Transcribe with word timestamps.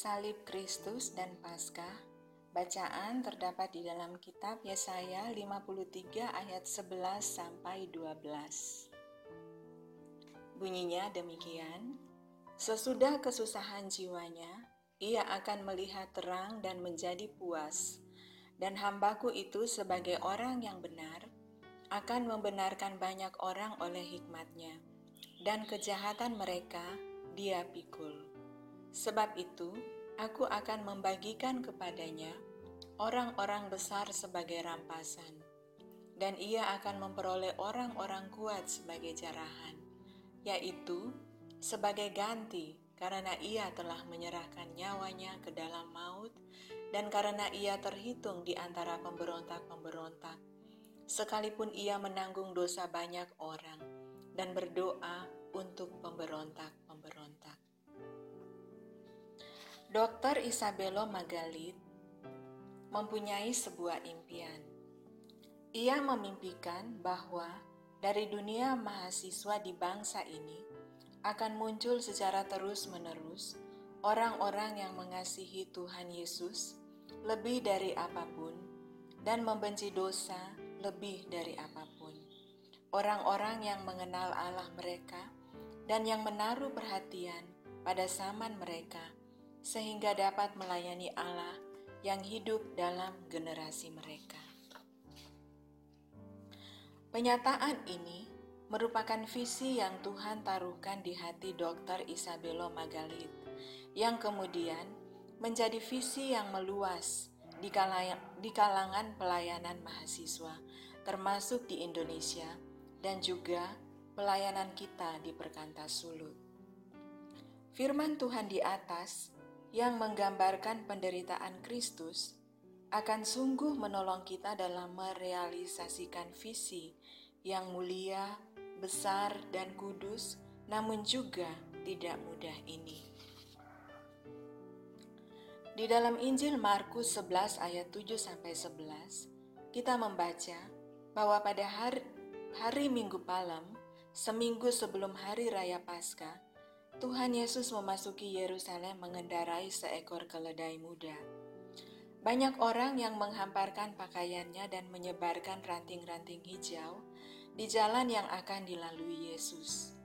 Salib 0.00 0.48
Kristus 0.48 1.12
dan 1.12 1.28
Paskah. 1.44 2.00
Bacaan 2.56 3.20
terdapat 3.20 3.68
di 3.68 3.84
dalam 3.84 4.16
kitab 4.16 4.64
Yesaya 4.64 5.28
53 5.28 6.24
ayat 6.24 6.64
11 6.64 7.20
sampai 7.20 7.84
12. 7.92 8.88
Bunyinya 10.56 11.12
demikian: 11.12 12.00
Sesudah 12.56 13.20
kesusahan 13.20 13.92
jiwanya, 13.92 14.72
ia 15.04 15.20
akan 15.36 15.68
melihat 15.68 16.08
terang 16.16 16.64
dan 16.64 16.80
menjadi 16.80 17.28
puas. 17.36 18.00
Dan 18.56 18.80
hambaku 18.80 19.28
itu 19.36 19.68
sebagai 19.68 20.16
orang 20.24 20.64
yang 20.64 20.80
benar, 20.80 21.28
akan 21.92 22.24
membenarkan 22.24 22.96
banyak 22.96 23.36
orang 23.44 23.76
oleh 23.84 24.16
hikmatnya, 24.16 24.80
dan 25.44 25.68
kejahatan 25.68 26.40
mereka 26.40 26.88
dia 27.36 27.68
pikul. 27.68 28.29
Sebab 28.90 29.38
itu, 29.38 29.70
aku 30.18 30.44
akan 30.44 30.82
membagikan 30.82 31.62
kepadanya 31.62 32.34
orang-orang 33.00 33.70
besar 33.72 34.10
sebagai 34.12 34.60
rampasan, 34.60 35.40
dan 36.20 36.36
ia 36.36 36.76
akan 36.76 37.08
memperoleh 37.08 37.56
orang-orang 37.56 38.28
kuat 38.34 38.68
sebagai 38.68 39.16
jarahan, 39.16 39.78
yaitu 40.44 41.14
sebagai 41.62 42.12
ganti 42.12 42.76
karena 42.98 43.32
ia 43.40 43.72
telah 43.72 44.04
menyerahkan 44.10 44.76
nyawanya 44.76 45.40
ke 45.40 45.48
dalam 45.54 45.88
maut, 45.94 46.34
dan 46.92 47.08
karena 47.08 47.48
ia 47.54 47.80
terhitung 47.80 48.44
di 48.44 48.52
antara 48.58 49.00
pemberontak-pemberontak, 49.00 50.36
sekalipun 51.08 51.72
ia 51.72 51.96
menanggung 51.96 52.52
dosa 52.52 52.90
banyak 52.90 53.30
orang 53.40 53.80
dan 54.36 54.52
berdoa 54.52 55.24
untuk 55.56 55.96
pemberontak-pemberontak. 56.04 56.79
Dr. 59.90 60.38
Isabello 60.46 61.02
Magalit 61.10 61.74
mempunyai 62.94 63.50
sebuah 63.50 64.06
impian. 64.06 64.62
Ia 65.74 65.98
memimpikan 65.98 67.02
bahwa 67.02 67.50
dari 67.98 68.30
dunia 68.30 68.78
mahasiswa 68.78 69.58
di 69.58 69.74
bangsa 69.74 70.22
ini 70.22 70.62
akan 71.26 71.58
muncul 71.58 71.98
secara 71.98 72.46
terus-menerus 72.46 73.58
orang-orang 74.06 74.78
yang 74.78 74.94
mengasihi 74.94 75.66
Tuhan 75.74 76.06
Yesus 76.14 76.78
lebih 77.26 77.66
dari 77.66 77.90
apa 77.90 78.30
pun 78.30 78.54
dan 79.26 79.42
membenci 79.42 79.90
dosa 79.90 80.38
lebih 80.86 81.26
dari 81.26 81.58
apa 81.58 81.82
pun. 81.98 82.14
Orang-orang 82.94 83.66
yang 83.66 83.82
mengenal 83.82 84.38
Allah 84.38 84.70
mereka 84.78 85.34
dan 85.90 86.06
yang 86.06 86.22
menaruh 86.22 86.70
perhatian 86.70 87.42
pada 87.82 88.06
zaman 88.06 88.54
mereka 88.54 89.18
sehingga 89.60 90.16
dapat 90.16 90.56
melayani 90.56 91.12
Allah 91.16 91.56
yang 92.00 92.20
hidup 92.24 92.64
dalam 92.76 93.12
generasi 93.28 93.92
mereka. 93.92 94.40
Penyataan 97.10 97.84
ini 97.90 98.30
merupakan 98.70 99.18
visi 99.26 99.82
yang 99.82 99.98
Tuhan 100.00 100.46
taruhkan 100.46 101.02
di 101.02 101.12
hati 101.18 101.58
Dr. 101.58 102.06
Isabello 102.06 102.70
Magalit, 102.70 103.28
yang 103.98 104.22
kemudian 104.22 104.86
menjadi 105.42 105.82
visi 105.82 106.30
yang 106.30 106.54
meluas 106.54 107.34
di, 107.58 107.68
di 108.38 108.50
kalangan 108.54 109.18
pelayanan 109.18 109.82
mahasiswa, 109.82 110.54
termasuk 111.02 111.66
di 111.66 111.82
Indonesia, 111.82 112.46
dan 113.02 113.18
juga 113.18 113.66
pelayanan 114.14 114.70
kita 114.78 115.18
di 115.24 115.34
Perkantas 115.34 115.90
Sulut. 115.90 116.36
Firman 117.74 118.20
Tuhan 118.22 118.46
di 118.46 118.62
atas 118.62 119.34
yang 119.70 120.02
menggambarkan 120.02 120.86
penderitaan 120.90 121.62
Kristus 121.62 122.34
akan 122.90 123.22
sungguh 123.22 123.78
menolong 123.78 124.26
kita 124.26 124.58
dalam 124.58 124.98
merealisasikan 124.98 126.34
visi 126.34 126.90
yang 127.46 127.70
mulia, 127.70 128.34
besar, 128.82 129.30
dan 129.54 129.70
kudus, 129.78 130.42
namun 130.66 131.06
juga 131.06 131.46
tidak 131.86 132.18
mudah 132.26 132.56
ini. 132.66 132.98
Di 135.70 135.86
dalam 135.86 136.18
Injil 136.18 136.58
Markus 136.58 137.14
11 137.14 137.62
ayat 137.62 137.88
7 137.94 138.18
sampai 138.18 138.52
11, 138.52 139.70
kita 139.70 139.94
membaca 139.94 140.58
bahwa 141.14 141.38
pada 141.46 141.62
hari, 141.62 142.02
hari 142.58 142.90
Minggu 142.90 143.22
Palem, 143.22 143.64
seminggu 144.10 144.74
sebelum 144.74 145.14
hari 145.14 145.46
raya 145.46 145.78
Paskah, 145.78 146.49
Tuhan 147.00 147.32
Yesus 147.32 147.72
memasuki 147.72 148.28
Yerusalem 148.28 149.00
mengendarai 149.00 149.72
seekor 149.72 150.28
keledai 150.28 150.76
muda. 150.76 151.16
Banyak 152.20 152.60
orang 152.60 153.00
yang 153.00 153.16
menghamparkan 153.16 153.96
pakaiannya 153.96 154.68
dan 154.68 154.84
menyebarkan 154.92 155.64
ranting-ranting 155.64 156.44
hijau 156.44 157.00
di 157.56 157.64
jalan 157.72 158.04
yang 158.04 158.28
akan 158.28 158.68
dilalui 158.68 159.32
Yesus. 159.32 159.96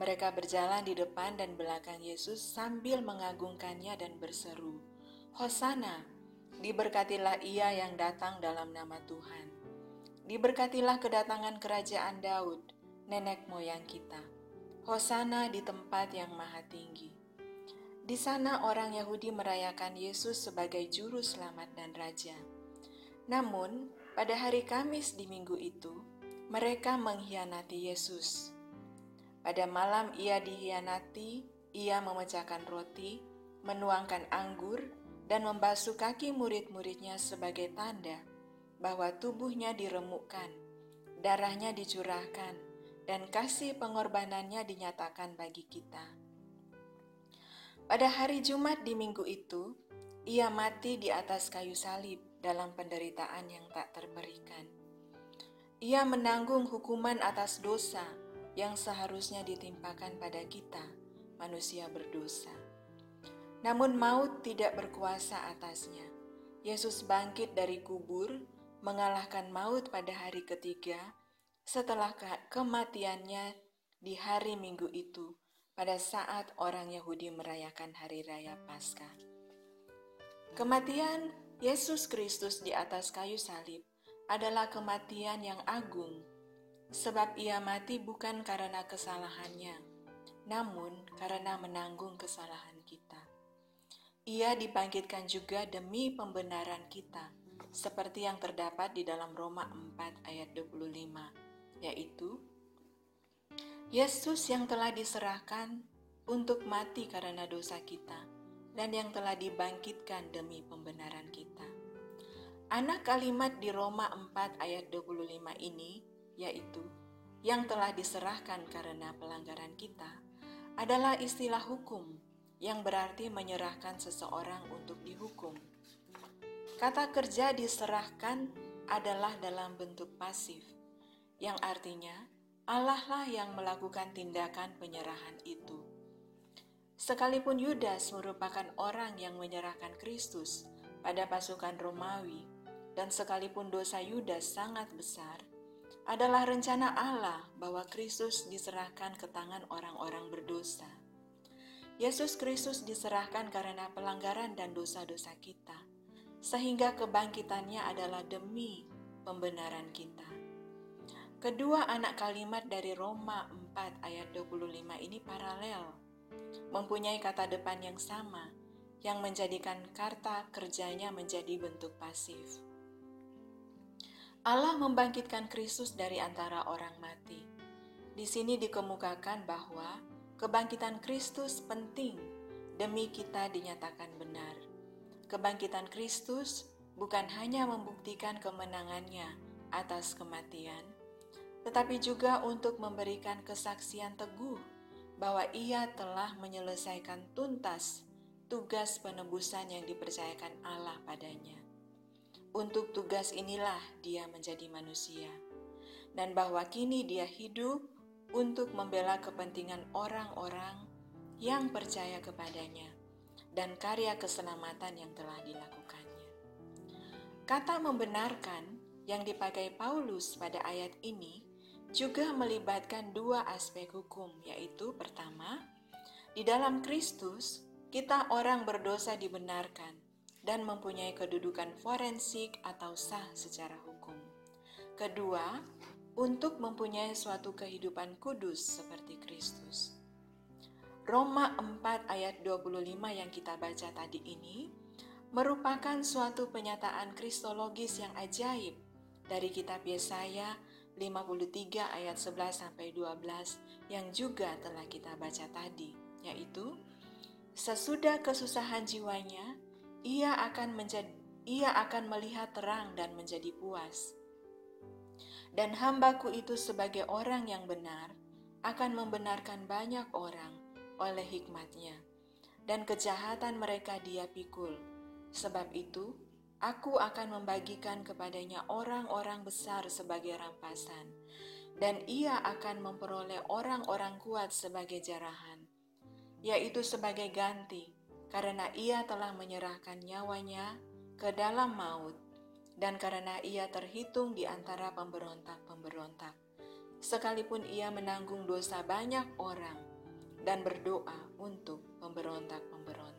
Mereka 0.00 0.32
berjalan 0.32 0.80
di 0.80 0.96
depan 0.96 1.36
dan 1.36 1.60
belakang 1.60 2.00
Yesus 2.00 2.40
sambil 2.40 3.04
mengagungkannya 3.04 4.00
dan 4.00 4.16
berseru, 4.16 4.80
"Hosana! 5.36 6.08
Diberkatilah 6.56 7.44
Ia 7.44 7.84
yang 7.84 8.00
datang 8.00 8.40
dalam 8.40 8.72
nama 8.72 8.96
Tuhan. 9.04 9.52
Diberkatilah 10.24 11.04
kedatangan 11.04 11.60
kerajaan 11.60 12.24
Daud, 12.24 12.64
nenek 13.12 13.44
moyang 13.44 13.84
kita." 13.84 14.39
Hosana 14.88 15.52
di 15.52 15.60
tempat 15.60 16.16
yang 16.16 16.32
maha 16.32 16.64
tinggi. 16.64 17.12
Di 18.00 18.16
sana 18.16 18.64
orang 18.64 18.96
Yahudi 18.96 19.28
merayakan 19.28 19.92
Yesus 19.92 20.40
sebagai 20.40 20.80
juru 20.88 21.20
selamat 21.20 21.68
dan 21.76 21.92
raja. 21.92 22.34
Namun, 23.28 23.92
pada 24.16 24.32
hari 24.34 24.64
Kamis 24.64 25.14
di 25.20 25.28
minggu 25.28 25.54
itu, 25.60 25.92
mereka 26.48 26.96
mengkhianati 26.96 27.92
Yesus. 27.92 28.56
Pada 29.44 29.68
malam 29.68 30.16
ia 30.16 30.40
dihianati, 30.40 31.44
ia 31.76 32.00
memecahkan 32.00 32.64
roti, 32.66 33.20
menuangkan 33.62 34.32
anggur, 34.32 34.80
dan 35.28 35.44
membasuh 35.46 35.94
kaki 35.94 36.32
murid-muridnya 36.34 37.20
sebagai 37.20 37.70
tanda 37.76 38.18
bahwa 38.80 39.12
tubuhnya 39.20 39.76
diremukkan, 39.76 40.50
darahnya 41.22 41.70
dicurahkan, 41.70 42.69
dan 43.10 43.26
kasih 43.26 43.74
pengorbanannya 43.74 44.62
dinyatakan 44.62 45.34
bagi 45.34 45.66
kita. 45.66 46.06
Pada 47.90 48.06
hari 48.06 48.38
Jumat 48.38 48.86
di 48.86 48.94
minggu 48.94 49.26
itu, 49.26 49.74
ia 50.22 50.46
mati 50.46 50.94
di 50.94 51.10
atas 51.10 51.50
kayu 51.50 51.74
salib 51.74 52.22
dalam 52.38 52.70
penderitaan 52.78 53.50
yang 53.50 53.66
tak 53.74 53.90
terberikan. 53.98 54.62
Ia 55.82 56.06
menanggung 56.06 56.70
hukuman 56.70 57.18
atas 57.18 57.58
dosa 57.58 58.06
yang 58.54 58.78
seharusnya 58.78 59.42
ditimpakan 59.42 60.14
pada 60.22 60.46
kita, 60.46 60.86
manusia 61.42 61.90
berdosa. 61.90 62.54
Namun 63.66 63.98
maut 63.98 64.46
tidak 64.46 64.78
berkuasa 64.78 65.50
atasnya. 65.50 66.06
Yesus 66.62 67.02
bangkit 67.02 67.58
dari 67.58 67.82
kubur, 67.82 68.30
mengalahkan 68.86 69.50
maut 69.50 69.90
pada 69.90 70.14
hari 70.14 70.46
ketiga, 70.46 71.18
setelah 71.64 72.14
kematiannya 72.48 73.54
di 74.00 74.16
hari 74.16 74.56
Minggu 74.56 74.88
itu, 74.90 75.36
pada 75.80 75.96
saat 75.96 76.52
orang 76.60 76.92
Yahudi 76.92 77.32
merayakan 77.32 77.96
hari 77.96 78.20
raya 78.20 78.52
Paskah. 78.68 79.16
Kematian 80.52 81.32
Yesus 81.64 82.04
Kristus 82.04 82.60
di 82.60 82.76
atas 82.76 83.08
kayu 83.08 83.40
salib 83.40 83.80
adalah 84.28 84.68
kematian 84.68 85.40
yang 85.40 85.60
agung, 85.64 86.20
sebab 86.92 87.32
ia 87.40 87.64
mati 87.64 87.96
bukan 87.96 88.44
karena 88.44 88.84
kesalahannya, 88.84 89.76
namun 90.48 91.06
karena 91.16 91.56
menanggung 91.56 92.20
kesalahan 92.20 92.76
kita. 92.84 93.20
Ia 94.28 94.52
dibangkitkan 94.60 95.24
juga 95.24 95.64
demi 95.64 96.12
pembenaran 96.12 96.92
kita, 96.92 97.32
seperti 97.72 98.28
yang 98.28 98.36
terdapat 98.36 98.92
di 98.92 99.06
dalam 99.06 99.32
Roma 99.32 99.64
4 99.64 100.28
ayat 100.28 100.52
25 100.52 101.49
yaitu 101.80 102.40
Yesus 103.90 104.46
yang 104.46 104.70
telah 104.70 104.94
diserahkan 104.94 105.82
untuk 106.30 106.62
mati 106.62 107.10
karena 107.10 107.48
dosa 107.50 107.82
kita 107.82 108.22
dan 108.78 108.94
yang 108.94 109.10
telah 109.10 109.34
dibangkitkan 109.34 110.30
demi 110.30 110.62
pembenaran 110.62 111.26
kita. 111.34 111.66
Anak 112.70 113.02
kalimat 113.02 113.58
di 113.58 113.74
Roma 113.74 114.06
4 114.06 114.62
ayat 114.62 114.94
25 114.94 115.42
ini 115.58 115.98
yaitu 116.38 116.86
yang 117.42 117.66
telah 117.66 117.90
diserahkan 117.90 118.62
karena 118.70 119.10
pelanggaran 119.18 119.74
kita 119.74 120.06
adalah 120.78 121.18
istilah 121.18 121.60
hukum 121.66 122.06
yang 122.62 122.86
berarti 122.86 123.26
menyerahkan 123.26 123.98
seseorang 123.98 124.70
untuk 124.70 125.02
dihukum. 125.02 125.58
Kata 126.78 127.10
kerja 127.10 127.50
diserahkan 127.50 128.46
adalah 128.86 129.34
dalam 129.42 129.74
bentuk 129.74 130.14
pasif 130.14 130.79
yang 131.40 131.56
artinya 131.64 132.28
Allah 132.68 133.00
lah 133.08 133.26
yang 133.26 133.56
melakukan 133.58 134.14
tindakan 134.14 134.76
penyerahan 134.78 135.34
itu. 135.42 135.82
Sekalipun 136.94 137.56
Yudas 137.56 138.12
merupakan 138.12 138.68
orang 138.76 139.16
yang 139.16 139.40
menyerahkan 139.40 139.96
Kristus 139.96 140.68
pada 141.00 141.24
pasukan 141.26 141.80
Romawi, 141.80 142.44
dan 142.92 143.08
sekalipun 143.08 143.72
dosa 143.72 143.98
Yudas 144.04 144.52
sangat 144.52 144.92
besar, 144.92 145.40
adalah 146.04 146.44
rencana 146.44 146.92
Allah 146.92 147.40
bahwa 147.56 147.82
Kristus 147.88 148.46
diserahkan 148.52 149.16
ke 149.16 149.26
tangan 149.32 149.64
orang-orang 149.72 150.28
berdosa. 150.28 150.86
Yesus 151.96 152.36
Kristus 152.36 152.84
diserahkan 152.84 153.48
karena 153.48 153.88
pelanggaran 153.96 154.54
dan 154.54 154.76
dosa-dosa 154.76 155.32
kita, 155.40 155.76
sehingga 156.44 156.94
kebangkitannya 156.94 157.80
adalah 157.82 158.20
demi 158.28 158.84
pembenaran 159.24 159.88
kita. 159.90 160.39
Kedua 161.40 161.88
anak 161.88 162.20
kalimat 162.20 162.68
dari 162.68 162.92
Roma 162.92 163.48
4 163.72 164.04
ayat 164.04 164.28
25 164.36 164.76
ini 165.00 165.24
paralel, 165.24 165.88
mempunyai 166.68 167.16
kata 167.16 167.48
depan 167.48 167.80
yang 167.80 167.96
sama, 167.96 168.52
yang 169.00 169.24
menjadikan 169.24 169.80
kata 169.96 170.52
kerjanya 170.52 171.08
menjadi 171.08 171.56
bentuk 171.56 171.96
pasif. 171.96 172.60
Allah 174.44 174.76
membangkitkan 174.76 175.48
Kristus 175.48 175.96
dari 175.96 176.20
antara 176.20 176.68
orang 176.68 177.00
mati. 177.00 177.40
Di 178.12 178.28
sini 178.28 178.60
dikemukakan 178.60 179.48
bahwa 179.48 179.96
kebangkitan 180.36 181.00
Kristus 181.00 181.64
penting 181.64 182.20
demi 182.76 183.08
kita 183.08 183.48
dinyatakan 183.48 184.12
benar. 184.20 184.60
Kebangkitan 185.24 185.88
Kristus 185.88 186.68
bukan 187.00 187.32
hanya 187.40 187.64
membuktikan 187.64 188.36
kemenangannya 188.44 189.40
atas 189.72 190.12
kematian, 190.12 190.89
tetapi 191.64 192.00
juga 192.00 192.40
untuk 192.44 192.80
memberikan 192.80 193.44
kesaksian 193.44 194.16
teguh 194.16 194.58
bahwa 195.20 195.44
ia 195.52 195.84
telah 195.92 196.32
menyelesaikan 196.40 197.36
tuntas 197.36 198.08
tugas 198.50 198.98
penebusan 198.98 199.70
yang 199.70 199.84
dipercayakan 199.86 200.50
Allah 200.66 200.96
padanya. 201.06 201.54
Untuk 202.50 202.90
tugas 202.90 203.30
inilah 203.30 203.78
dia 204.02 204.26
menjadi 204.26 204.66
manusia, 204.66 205.30
dan 206.18 206.34
bahwa 206.34 206.64
kini 206.66 207.06
dia 207.06 207.28
hidup 207.28 207.86
untuk 208.34 208.74
membela 208.74 209.22
kepentingan 209.22 209.86
orang-orang 209.94 210.82
yang 211.38 211.70
percaya 211.70 212.18
kepadanya 212.18 212.90
dan 213.54 213.78
karya 213.78 214.18
keselamatan 214.18 214.98
yang 214.98 215.10
telah 215.14 215.38
dilakukannya. 215.46 216.26
Kata 217.46 217.78
membenarkan 217.82 218.62
yang 219.06 219.26
dipakai 219.26 219.74
Paulus 219.74 220.38
pada 220.38 220.62
ayat 220.62 220.94
ini 221.02 221.49
juga 221.90 222.30
melibatkan 222.30 223.10
dua 223.10 223.42
aspek 223.50 223.90
hukum, 223.90 224.30
yaitu 224.46 224.94
pertama, 224.94 225.58
di 226.30 226.46
dalam 226.46 226.82
Kristus 226.86 227.66
kita 227.90 228.30
orang 228.30 228.62
berdosa 228.62 229.18
dibenarkan 229.18 229.98
dan 230.46 230.62
mempunyai 230.62 231.12
kedudukan 231.12 231.74
forensik 231.82 232.62
atau 232.62 232.94
sah 232.94 233.26
secara 233.34 233.74
hukum. 233.82 234.14
Kedua, 234.94 235.58
untuk 236.14 236.62
mempunyai 236.62 237.18
suatu 237.18 237.56
kehidupan 237.58 238.22
kudus 238.22 238.78
seperti 238.78 239.18
Kristus. 239.18 239.98
Roma 241.10 241.58
4 241.58 242.06
ayat 242.06 242.46
25 242.46 242.86
yang 243.10 243.30
kita 243.34 243.58
baca 243.58 243.88
tadi 243.90 244.22
ini 244.22 244.70
merupakan 245.34 245.98
suatu 246.06 246.54
penyataan 246.54 247.18
kristologis 247.18 247.98
yang 247.98 248.14
ajaib 248.14 248.78
dari 249.26 249.50
kitab 249.50 249.82
Yesaya 249.82 250.54
53 251.00 251.96
ayat 251.96 252.20
11 252.20 252.60
sampai 252.60 252.92
12 252.92 253.88
yang 253.88 254.12
juga 254.12 254.52
telah 254.60 254.84
kita 254.84 255.16
baca 255.16 255.48
tadi, 255.48 255.96
yaitu 256.20 256.76
sesudah 257.56 258.20
kesusahan 258.20 258.84
jiwanya 258.84 259.56
ia 260.04 260.36
akan 260.36 260.76
menjadi 260.76 261.08
ia 261.48 261.72
akan 261.72 262.12
melihat 262.12 262.52
terang 262.52 262.92
dan 262.94 263.16
menjadi 263.16 263.48
puas. 263.56 264.12
Dan 265.50 265.74
hambaku 265.74 266.30
itu 266.30 266.54
sebagai 266.54 267.08
orang 267.08 267.48
yang 267.48 267.64
benar 267.64 268.12
akan 268.62 268.92
membenarkan 268.94 269.64
banyak 269.64 270.04
orang 270.12 270.52
oleh 271.00 271.24
hikmatnya, 271.24 271.96
dan 272.68 272.84
kejahatan 272.84 273.56
mereka 273.56 273.96
dia 274.04 274.28
pikul. 274.28 274.76
Sebab 275.32 275.72
itu, 275.72 276.14
Aku 276.60 277.00
akan 277.00 277.40
membagikan 277.40 278.04
kepadanya 278.04 278.68
orang-orang 278.68 279.40
besar 279.48 279.88
sebagai 279.88 280.36
rampasan, 280.36 281.08
dan 281.80 282.04
ia 282.04 282.36
akan 282.36 282.84
memperoleh 282.84 283.48
orang-orang 283.48 284.20
kuat 284.20 284.52
sebagai 284.52 285.00
jarahan, 285.00 285.64
yaitu 286.44 286.84
sebagai 286.84 287.32
ganti, 287.32 287.96
karena 288.28 288.68
ia 288.76 289.08
telah 289.08 289.32
menyerahkan 289.32 290.04
nyawanya 290.04 290.76
ke 291.16 291.32
dalam 291.32 291.80
maut, 291.80 292.20
dan 292.76 293.00
karena 293.00 293.40
ia 293.40 293.64
terhitung 293.72 294.36
di 294.36 294.44
antara 294.44 294.92
pemberontak-pemberontak, 294.92 296.36
sekalipun 297.00 297.64
ia 297.72 297.88
menanggung 297.88 298.44
dosa 298.44 298.84
banyak 298.84 299.40
orang 299.40 299.80
dan 300.44 300.60
berdoa 300.60 301.40
untuk 301.40 301.80
pemberontak-pemberontak. 302.04 303.09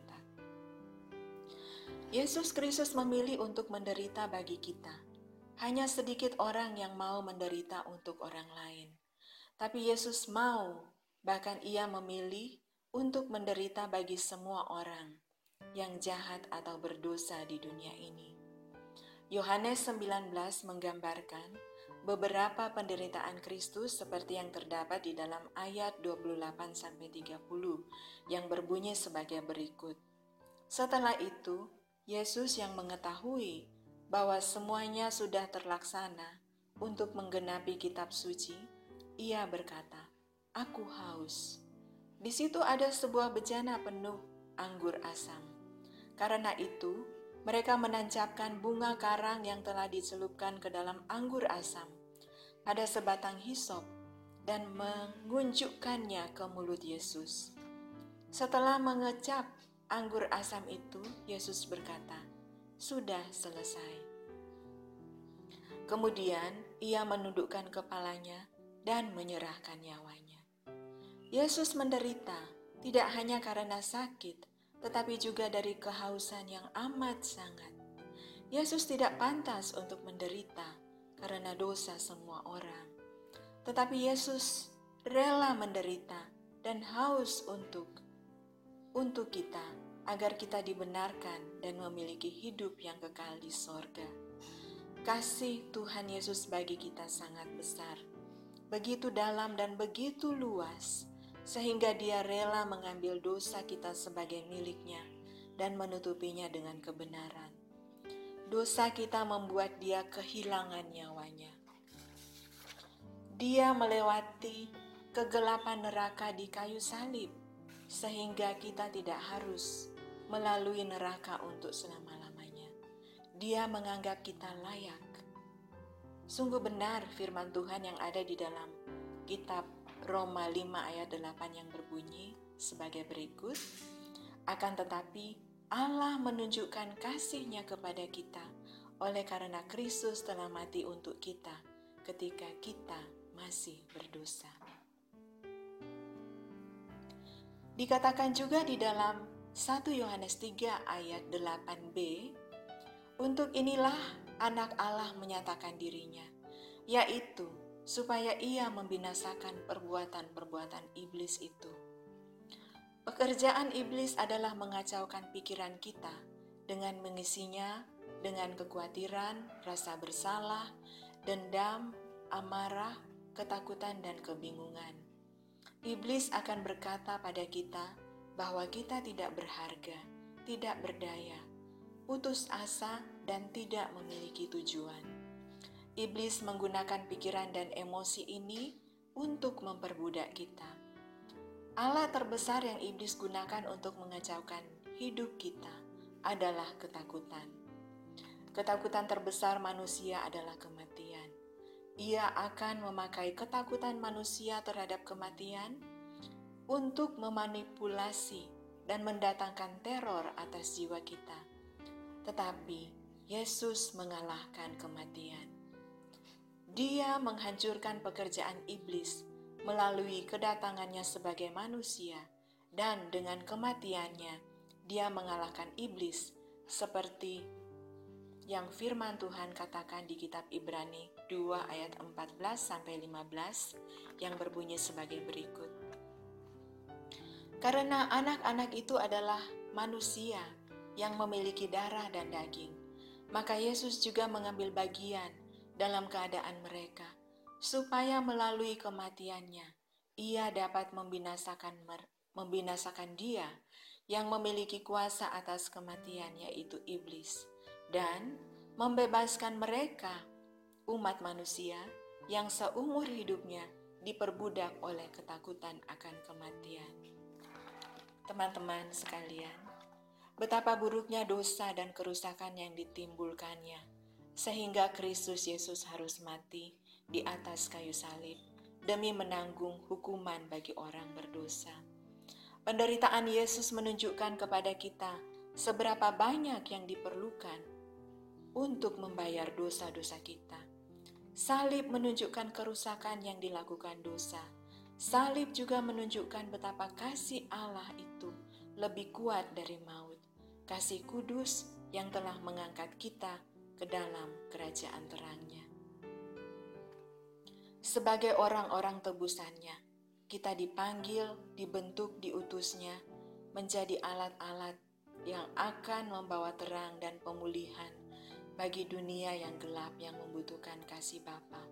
Yesus 2.12 2.52
Kristus 2.52 2.92
memilih 2.92 3.40
untuk 3.40 3.72
menderita 3.72 4.28
bagi 4.28 4.60
kita. 4.60 4.92
Hanya 5.64 5.88
sedikit 5.88 6.36
orang 6.44 6.76
yang 6.76 6.92
mau 6.92 7.24
menderita 7.24 7.88
untuk 7.88 8.20
orang 8.20 8.52
lain. 8.52 8.92
Tapi 9.56 9.88
Yesus 9.88 10.28
mau, 10.28 10.92
bahkan 11.24 11.56
ia 11.64 11.88
memilih 11.88 12.60
untuk 12.92 13.32
menderita 13.32 13.88
bagi 13.88 14.20
semua 14.20 14.68
orang 14.68 15.16
yang 15.72 15.96
jahat 16.04 16.44
atau 16.52 16.76
berdosa 16.76 17.48
di 17.48 17.56
dunia 17.56 17.96
ini. 17.96 18.36
Yohanes 19.32 19.88
19 19.88 20.36
menggambarkan 20.68 21.48
beberapa 22.04 22.76
penderitaan 22.76 23.40
Kristus 23.40 23.96
seperti 23.96 24.36
yang 24.36 24.52
terdapat 24.52 25.00
di 25.00 25.16
dalam 25.16 25.48
ayat 25.56 25.96
28 26.04 26.76
sampai 26.76 27.08
30 27.08 27.40
yang 28.28 28.52
berbunyi 28.52 28.92
sebagai 28.92 29.40
berikut. 29.40 29.96
Setelah 30.68 31.16
itu, 31.16 31.80
Yesus 32.02 32.58
yang 32.58 32.74
mengetahui 32.74 33.70
bahwa 34.10 34.42
semuanya 34.42 35.14
sudah 35.14 35.46
terlaksana 35.46 36.42
untuk 36.82 37.14
menggenapi 37.14 37.78
kitab 37.78 38.10
suci, 38.10 38.58
ia 39.14 39.46
berkata, 39.46 40.10
"Aku 40.50 40.82
haus." 40.82 41.62
Di 42.18 42.34
situ 42.34 42.58
ada 42.58 42.90
sebuah 42.90 43.30
bejana 43.30 43.78
penuh 43.82 44.18
anggur 44.58 44.98
asam. 45.06 45.42
Karena 46.18 46.50
itu, 46.58 47.06
mereka 47.46 47.74
menancapkan 47.74 48.58
bunga 48.58 48.94
karang 48.98 49.42
yang 49.42 49.62
telah 49.62 49.86
dicelupkan 49.90 50.58
ke 50.62 50.70
dalam 50.70 51.02
anggur 51.10 51.46
asam 51.50 51.86
pada 52.62 52.86
sebatang 52.86 53.38
hisop 53.42 53.82
dan 54.42 54.70
mengunjukkannya 54.74 56.34
ke 56.34 56.44
mulut 56.50 56.82
Yesus. 56.82 57.54
Setelah 58.30 58.78
mengecap 58.78 59.46
anggur 59.92 60.24
asam 60.32 60.64
itu, 60.72 61.04
Yesus 61.28 61.68
berkata, 61.68 62.16
"Sudah 62.80 63.20
selesai." 63.28 64.08
Kemudian 65.84 66.80
ia 66.80 67.04
menundukkan 67.04 67.68
kepalanya 67.68 68.48
dan 68.88 69.12
menyerahkan 69.12 69.76
nyawanya. 69.84 70.40
Yesus 71.28 71.76
menderita 71.76 72.36
tidak 72.80 73.12
hanya 73.12 73.44
karena 73.44 73.84
sakit, 73.84 74.48
tetapi 74.80 75.20
juga 75.20 75.52
dari 75.52 75.76
kehausan 75.76 76.48
yang 76.48 76.66
amat 76.72 77.20
sangat. 77.20 77.72
Yesus 78.48 78.88
tidak 78.88 79.20
pantas 79.20 79.76
untuk 79.76 80.00
menderita 80.04 80.66
karena 81.20 81.52
dosa 81.52 82.00
semua 82.00 82.40
orang, 82.48 82.88
tetapi 83.68 84.08
Yesus 84.08 84.72
rela 85.04 85.52
menderita 85.52 86.18
dan 86.64 86.82
haus 86.84 87.44
untuk 87.48 88.02
untuk 88.92 89.32
kita 89.32 89.81
agar 90.06 90.34
kita 90.34 90.64
dibenarkan 90.66 91.62
dan 91.62 91.78
memiliki 91.78 92.26
hidup 92.26 92.74
yang 92.82 92.98
kekal 92.98 93.38
di 93.38 93.50
sorga. 93.52 94.06
Kasih 95.02 95.66
Tuhan 95.74 96.10
Yesus 96.10 96.46
bagi 96.46 96.78
kita 96.78 97.10
sangat 97.10 97.50
besar, 97.58 97.98
begitu 98.70 99.10
dalam 99.10 99.58
dan 99.58 99.74
begitu 99.74 100.30
luas, 100.30 101.10
sehingga 101.42 101.94
Dia 101.98 102.22
rela 102.22 102.62
mengambil 102.66 103.18
dosa 103.18 103.66
kita 103.66 103.94
sebagai 103.98 104.46
miliknya 104.46 105.02
dan 105.58 105.74
menutupinya 105.74 106.46
dengan 106.46 106.78
kebenaran. 106.78 107.50
Dosa 108.46 108.94
kita 108.94 109.26
membuat 109.26 109.82
Dia 109.82 110.06
kehilangan 110.06 110.94
nyawanya. 110.94 111.50
Dia 113.34 113.74
melewati 113.74 114.70
kegelapan 115.10 115.82
neraka 115.82 116.30
di 116.30 116.46
kayu 116.46 116.78
salib, 116.78 117.28
sehingga 117.90 118.54
kita 118.62 118.86
tidak 118.94 119.18
harus 119.18 119.91
melalui 120.32 120.80
neraka 120.88 121.36
untuk 121.44 121.76
selama-lamanya. 121.76 122.72
Dia 123.36 123.68
menganggap 123.68 124.24
kita 124.24 124.48
layak. 124.64 125.04
Sungguh 126.24 126.64
benar 126.64 127.04
firman 127.20 127.52
Tuhan 127.52 127.84
yang 127.84 127.98
ada 128.00 128.24
di 128.24 128.32
dalam 128.32 128.72
kitab 129.28 129.68
Roma 130.08 130.48
5 130.48 130.56
ayat 130.72 131.12
8 131.12 131.52
yang 131.52 131.68
berbunyi, 131.68 132.32
sebagai 132.56 133.04
berikut. 133.04 133.60
Akan 134.48 134.72
tetapi, 134.72 135.36
Allah 135.68 136.16
menunjukkan 136.16 136.96
kasih-Nya 136.96 137.68
kepada 137.68 138.08
kita 138.08 138.42
oleh 139.04 139.28
karena 139.28 139.60
Kristus 139.68 140.24
telah 140.24 140.48
mati 140.48 140.88
untuk 140.88 141.20
kita 141.20 141.52
ketika 142.08 142.48
kita 142.64 142.98
masih 143.36 143.76
berdosa. 143.92 144.50
Dikatakan 147.72 148.36
juga 148.36 148.62
di 148.68 148.76
dalam 148.76 149.31
1 149.52 149.84
Yohanes 149.92 150.40
3 150.40 150.88
ayat 150.88 151.28
8b, 151.28 151.96
untuk 153.20 153.52
inilah 153.52 153.92
anak 154.40 154.72
Allah 154.80 155.12
menyatakan 155.20 155.76
dirinya, 155.76 156.24
yaitu 156.88 157.52
supaya 157.84 158.32
ia 158.40 158.72
membinasakan 158.72 159.68
perbuatan-perbuatan 159.68 160.96
iblis 160.96 161.36
itu. 161.44 161.68
Pekerjaan 163.04 163.76
iblis 163.76 164.16
adalah 164.16 164.56
mengacaukan 164.56 165.28
pikiran 165.36 165.76
kita 165.84 166.16
dengan 166.64 167.04
mengisinya 167.04 167.84
dengan 168.24 168.56
kekhawatiran, 168.56 169.66
rasa 169.68 170.00
bersalah, 170.00 170.64
dendam, 171.28 171.92
amarah, 172.32 172.96
ketakutan, 173.36 174.00
dan 174.00 174.16
kebingungan. 174.24 174.96
Iblis 175.84 176.32
akan 176.32 176.64
berkata 176.64 177.18
pada 177.20 177.44
kita 177.50 178.01
bahwa 178.34 178.64
kita 178.68 179.04
tidak 179.04 179.32
berharga, 179.36 179.98
tidak 180.48 180.80
berdaya, 180.80 181.38
putus 182.04 182.48
asa, 182.50 183.02
dan 183.28 183.50
tidak 183.54 183.88
memiliki 183.94 184.48
tujuan. 184.50 185.04
Iblis 185.94 186.40
menggunakan 186.42 187.06
pikiran 187.06 187.52
dan 187.52 187.68
emosi 187.76 188.24
ini 188.26 188.72
untuk 189.18 189.60
memperbudak 189.60 190.32
kita. 190.32 190.70
Allah 191.76 192.08
terbesar 192.08 192.64
yang 192.64 192.80
iblis 192.80 193.16
gunakan 193.16 193.68
untuk 193.68 193.96
mengacaukan 194.00 194.64
hidup 194.96 195.36
kita 195.36 195.72
adalah 196.24 196.68
ketakutan. 196.80 197.44
Ketakutan 198.52 199.08
terbesar 199.08 199.60
manusia 199.60 200.20
adalah 200.24 200.56
kematian 200.60 201.42
ia 202.00 202.24
akan 202.32 202.88
memakai 202.88 203.36
ketakutan 203.36 204.00
manusia 204.00 204.64
terhadap 204.64 205.04
kematian 205.04 205.76
untuk 206.72 207.20
memanipulasi 207.20 208.48
dan 208.88 209.04
mendatangkan 209.04 209.84
teror 209.84 210.32
atas 210.40 210.80
jiwa 210.80 211.04
kita. 211.04 211.36
Tetapi 212.24 212.88
Yesus 213.28 213.92
mengalahkan 213.92 214.80
kematian. 214.80 215.52
Dia 216.72 217.20
menghancurkan 217.20 218.00
pekerjaan 218.00 218.56
iblis 218.64 219.28
melalui 219.68 220.24
kedatangannya 220.24 221.04
sebagai 221.04 221.52
manusia, 221.52 222.16
dan 222.72 223.12
dengan 223.12 223.44
kematiannya 223.44 224.40
dia 224.88 225.12
mengalahkan 225.12 225.68
iblis 225.76 226.32
seperti 226.64 227.44
yang 228.48 228.72
firman 228.72 229.20
Tuhan 229.20 229.52
katakan 229.52 230.08
di 230.08 230.16
kitab 230.16 230.48
Ibrani 230.48 231.12
2 231.28 231.68
ayat 231.68 232.00
14 232.00 232.40
sampai 232.56 232.96
15 232.98 234.24
yang 234.24 234.34
berbunyi 234.40 234.80
sebagai 234.80 235.20
berikut. 235.22 235.81
Karena 237.62 238.10
anak-anak 238.10 238.74
itu 238.74 238.98
adalah 238.98 239.38
manusia 239.70 240.42
yang 240.98 241.14
memiliki 241.14 241.70
darah 241.70 242.10
dan 242.10 242.34
daging, 242.34 242.74
maka 243.30 243.54
Yesus 243.54 244.02
juga 244.02 244.26
mengambil 244.26 244.74
bagian 244.74 245.30
dalam 245.78 246.10
keadaan 246.10 246.58
mereka, 246.66 247.06
supaya 247.62 248.18
melalui 248.18 248.74
kematiannya 248.74 249.64
ia 250.18 250.50
dapat 250.50 250.90
membinasakan 250.90 251.86
membinasakan 252.34 253.14
dia 253.14 253.46
yang 254.10 254.26
memiliki 254.26 254.82
kuasa 254.82 255.30
atas 255.30 255.70
kematian 255.70 256.34
yaitu 256.36 256.82
iblis 256.84 257.46
dan 257.94 258.36
membebaskan 258.76 259.60
mereka, 259.60 260.12
umat 260.90 261.22
manusia 261.22 261.78
yang 262.26 262.50
seumur 262.50 263.06
hidupnya 263.06 263.62
diperbudak 264.02 264.74
oleh 264.82 265.06
ketakutan 265.14 265.78
akan 265.86 266.16
kematian. 266.26 267.11
Teman-teman 268.32 268.88
sekalian, 268.96 269.60
betapa 270.40 270.72
buruknya 270.80 271.20
dosa 271.28 271.68
dan 271.76 271.92
kerusakan 271.92 272.56
yang 272.56 272.72
ditimbulkannya, 272.72 273.76
sehingga 274.32 274.88
Kristus 274.88 275.44
Yesus 275.44 275.84
harus 275.92 276.24
mati 276.24 276.72
di 277.04 277.20
atas 277.28 277.68
kayu 277.68 277.92
salib 277.92 278.40
demi 278.88 279.12
menanggung 279.12 279.84
hukuman 279.84 280.48
bagi 280.48 280.72
orang 280.80 281.12
berdosa. 281.12 281.76
Penderitaan 282.64 283.28
Yesus 283.28 283.68
menunjukkan 283.76 284.40
kepada 284.40 284.80
kita 284.80 285.12
seberapa 285.52 286.08
banyak 286.16 286.64
yang 286.72 286.88
diperlukan 286.88 287.60
untuk 288.56 288.96
membayar 288.96 289.52
dosa-dosa 289.52 290.16
kita. 290.24 290.56
Salib 291.36 291.92
menunjukkan 291.92 292.48
kerusakan 292.56 293.20
yang 293.20 293.36
dilakukan 293.44 294.00
dosa. 294.00 294.40
Salib 295.02 295.50
juga 295.50 295.82
menunjukkan 295.82 296.54
betapa 296.54 296.86
kasih 296.94 297.50
Allah 297.50 297.90
itu 297.98 298.30
lebih 298.78 299.10
kuat 299.10 299.50
dari 299.50 299.74
maut. 299.82 300.14
Kasih 300.62 301.02
kudus 301.02 301.66
yang 301.90 302.06
telah 302.14 302.38
mengangkat 302.38 302.94
kita 303.02 303.34
ke 303.74 303.82
dalam 303.90 304.30
kerajaan 304.54 305.02
terangnya. 305.10 305.66
Sebagai 307.82 308.38
orang-orang 308.38 309.02
tebusannya, 309.02 309.74
kita 310.30 310.54
dipanggil, 310.54 311.34
dibentuk, 311.58 312.22
diutusnya 312.22 312.94
menjadi 313.58 313.98
alat-alat 314.06 314.78
yang 315.26 315.50
akan 315.58 316.14
membawa 316.14 316.54
terang 316.54 317.02
dan 317.02 317.18
pemulihan 317.18 317.90
bagi 318.54 318.86
dunia 318.86 319.34
yang 319.34 319.58
gelap 319.58 319.98
yang 319.98 320.14
membutuhkan 320.14 320.78
kasih 320.86 321.26
Bapa. 321.26 321.66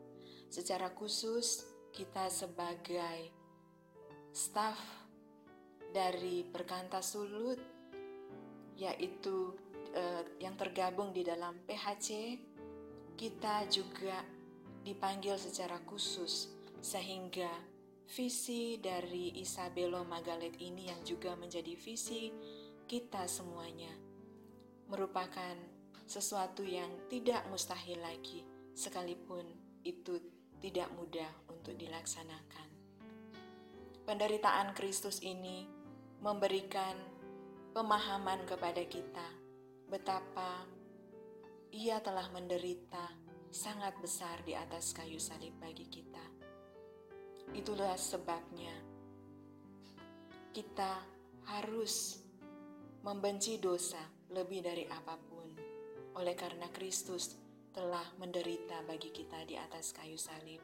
Secara 0.51 0.91
khusus, 0.99 1.79
kita 1.91 2.31
sebagai 2.31 3.31
staf 4.31 4.79
dari 5.91 6.47
Perkantas 6.47 7.15
Sulut, 7.15 7.59
yaitu 8.79 9.55
eh, 9.93 10.25
yang 10.39 10.55
tergabung 10.55 11.11
di 11.11 11.27
dalam 11.27 11.59
PHC, 11.67 12.39
kita 13.19 13.67
juga 13.69 14.23
dipanggil 14.81 15.37
secara 15.37 15.77
khusus 15.85 16.49
sehingga 16.81 17.51
visi 18.09 18.81
dari 18.81 19.37
Isabelo 19.39 20.03
Magalet 20.09 20.57
ini 20.59 20.89
yang 20.89 21.05
juga 21.05 21.37
menjadi 21.37 21.77
visi 21.77 22.33
kita 22.89 23.29
semuanya 23.29 23.93
merupakan 24.91 25.55
sesuatu 26.11 26.67
yang 26.67 26.91
tidak 27.07 27.47
mustahil 27.47 28.03
lagi, 28.03 28.43
sekalipun 28.75 29.47
itu 29.87 30.19
tidak 30.61 30.93
mudah 30.95 31.33
untuk 31.49 31.75
dilaksanakan. 31.75 32.69
Penderitaan 34.05 34.77
Kristus 34.77 35.25
ini 35.25 35.65
memberikan 36.21 36.97
pemahaman 37.73 38.45
kepada 38.45 38.85
kita 38.85 39.29
betapa 39.89 40.69
Ia 41.71 42.03
telah 42.03 42.27
menderita 42.35 43.15
sangat 43.51 43.95
besar 44.03 44.43
di 44.43 44.55
atas 44.55 44.91
kayu 44.95 45.19
salib 45.19 45.55
bagi 45.59 45.87
kita. 45.87 46.23
Itulah 47.55 47.95
sebabnya 47.99 48.75
kita 50.51 50.99
harus 51.47 52.19
membenci 53.07 53.63
dosa 53.63 54.03
lebih 54.35 54.63
dari 54.63 54.87
apa 54.87 55.15
pun 55.19 55.49
oleh 56.19 56.35
karena 56.35 56.67
Kristus 56.75 57.39
telah 57.71 58.03
menderita 58.19 58.83
bagi 58.83 59.15
kita 59.15 59.47
di 59.47 59.55
atas 59.55 59.95
kayu 59.95 60.19
salib. 60.19 60.59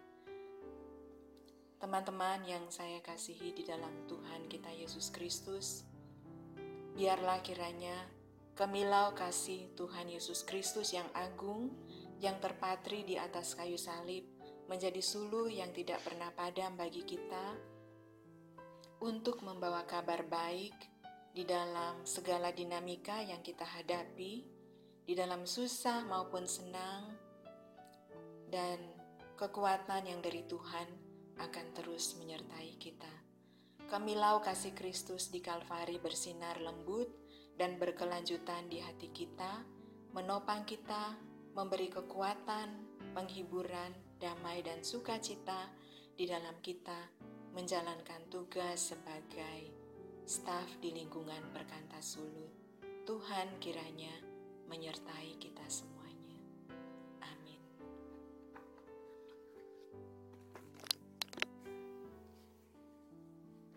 Teman-teman 1.79 2.43
yang 2.43 2.67
saya 2.67 2.99
kasihi 2.99 3.55
di 3.55 3.63
dalam 3.63 4.11
Tuhan 4.11 4.51
kita 4.51 4.75
Yesus 4.75 5.15
Kristus, 5.15 5.87
biarlah 6.99 7.39
kiranya 7.47 7.95
kemilau 8.59 9.15
kasih 9.15 9.71
Tuhan 9.79 10.11
Yesus 10.11 10.43
Kristus 10.43 10.91
yang 10.91 11.07
agung, 11.15 11.71
yang 12.19 12.43
terpatri 12.43 13.07
di 13.07 13.15
atas 13.15 13.55
kayu 13.55 13.79
salib, 13.79 14.27
menjadi 14.67 14.99
suluh 14.99 15.47
yang 15.47 15.71
tidak 15.71 16.03
pernah 16.03 16.35
padam 16.35 16.75
bagi 16.75 17.07
kita 17.07 17.55
untuk 18.99 19.47
membawa 19.47 19.87
kabar 19.87 20.27
baik 20.27 20.75
di 21.31 21.47
dalam 21.47 22.03
segala 22.03 22.51
dinamika 22.51 23.23
yang 23.23 23.45
kita 23.45 23.63
hadapi 23.63 24.56
di 25.07 25.15
dalam 25.15 25.47
susah 25.47 26.03
maupun 26.03 26.51
senang, 26.51 27.15
dan 28.51 28.83
kekuatan 29.39 30.11
yang 30.11 30.19
dari 30.19 30.43
Tuhan 30.51 30.89
akan 31.39 31.67
terus 31.79 32.19
menyertai 32.19 32.75
kita. 32.75 33.11
Kamilau 33.87 34.43
kasih 34.43 34.75
Kristus 34.75 35.31
di 35.31 35.39
Kalvari 35.39 36.03
bersinar 36.03 36.59
lembut 36.59 37.07
dan 37.55 37.79
berkelanjutan 37.79 38.67
di 38.67 38.83
hati 38.83 39.15
kita, 39.15 39.63
menopang 40.11 40.67
kita, 40.67 41.15
memberi 41.55 41.87
kekuatan, 41.87 42.69
penghiburan, 43.15 43.95
damai, 44.19 44.67
dan 44.67 44.83
sukacita 44.83 45.71
di 46.19 46.27
dalam 46.27 46.59
kita 46.59 46.99
menjalankan 47.55 48.27
tugas 48.27 48.91
sebagai 48.91 49.71
staf 50.27 50.67
di 50.83 50.91
lingkungan 50.91 51.55
Perkantas 51.55 52.19
Sulut. 52.19 52.51
Tuhan 53.07 53.63
kiranya 53.63 54.26
menyertai 54.69 55.39
kita 55.41 55.65
semua. 55.71 55.96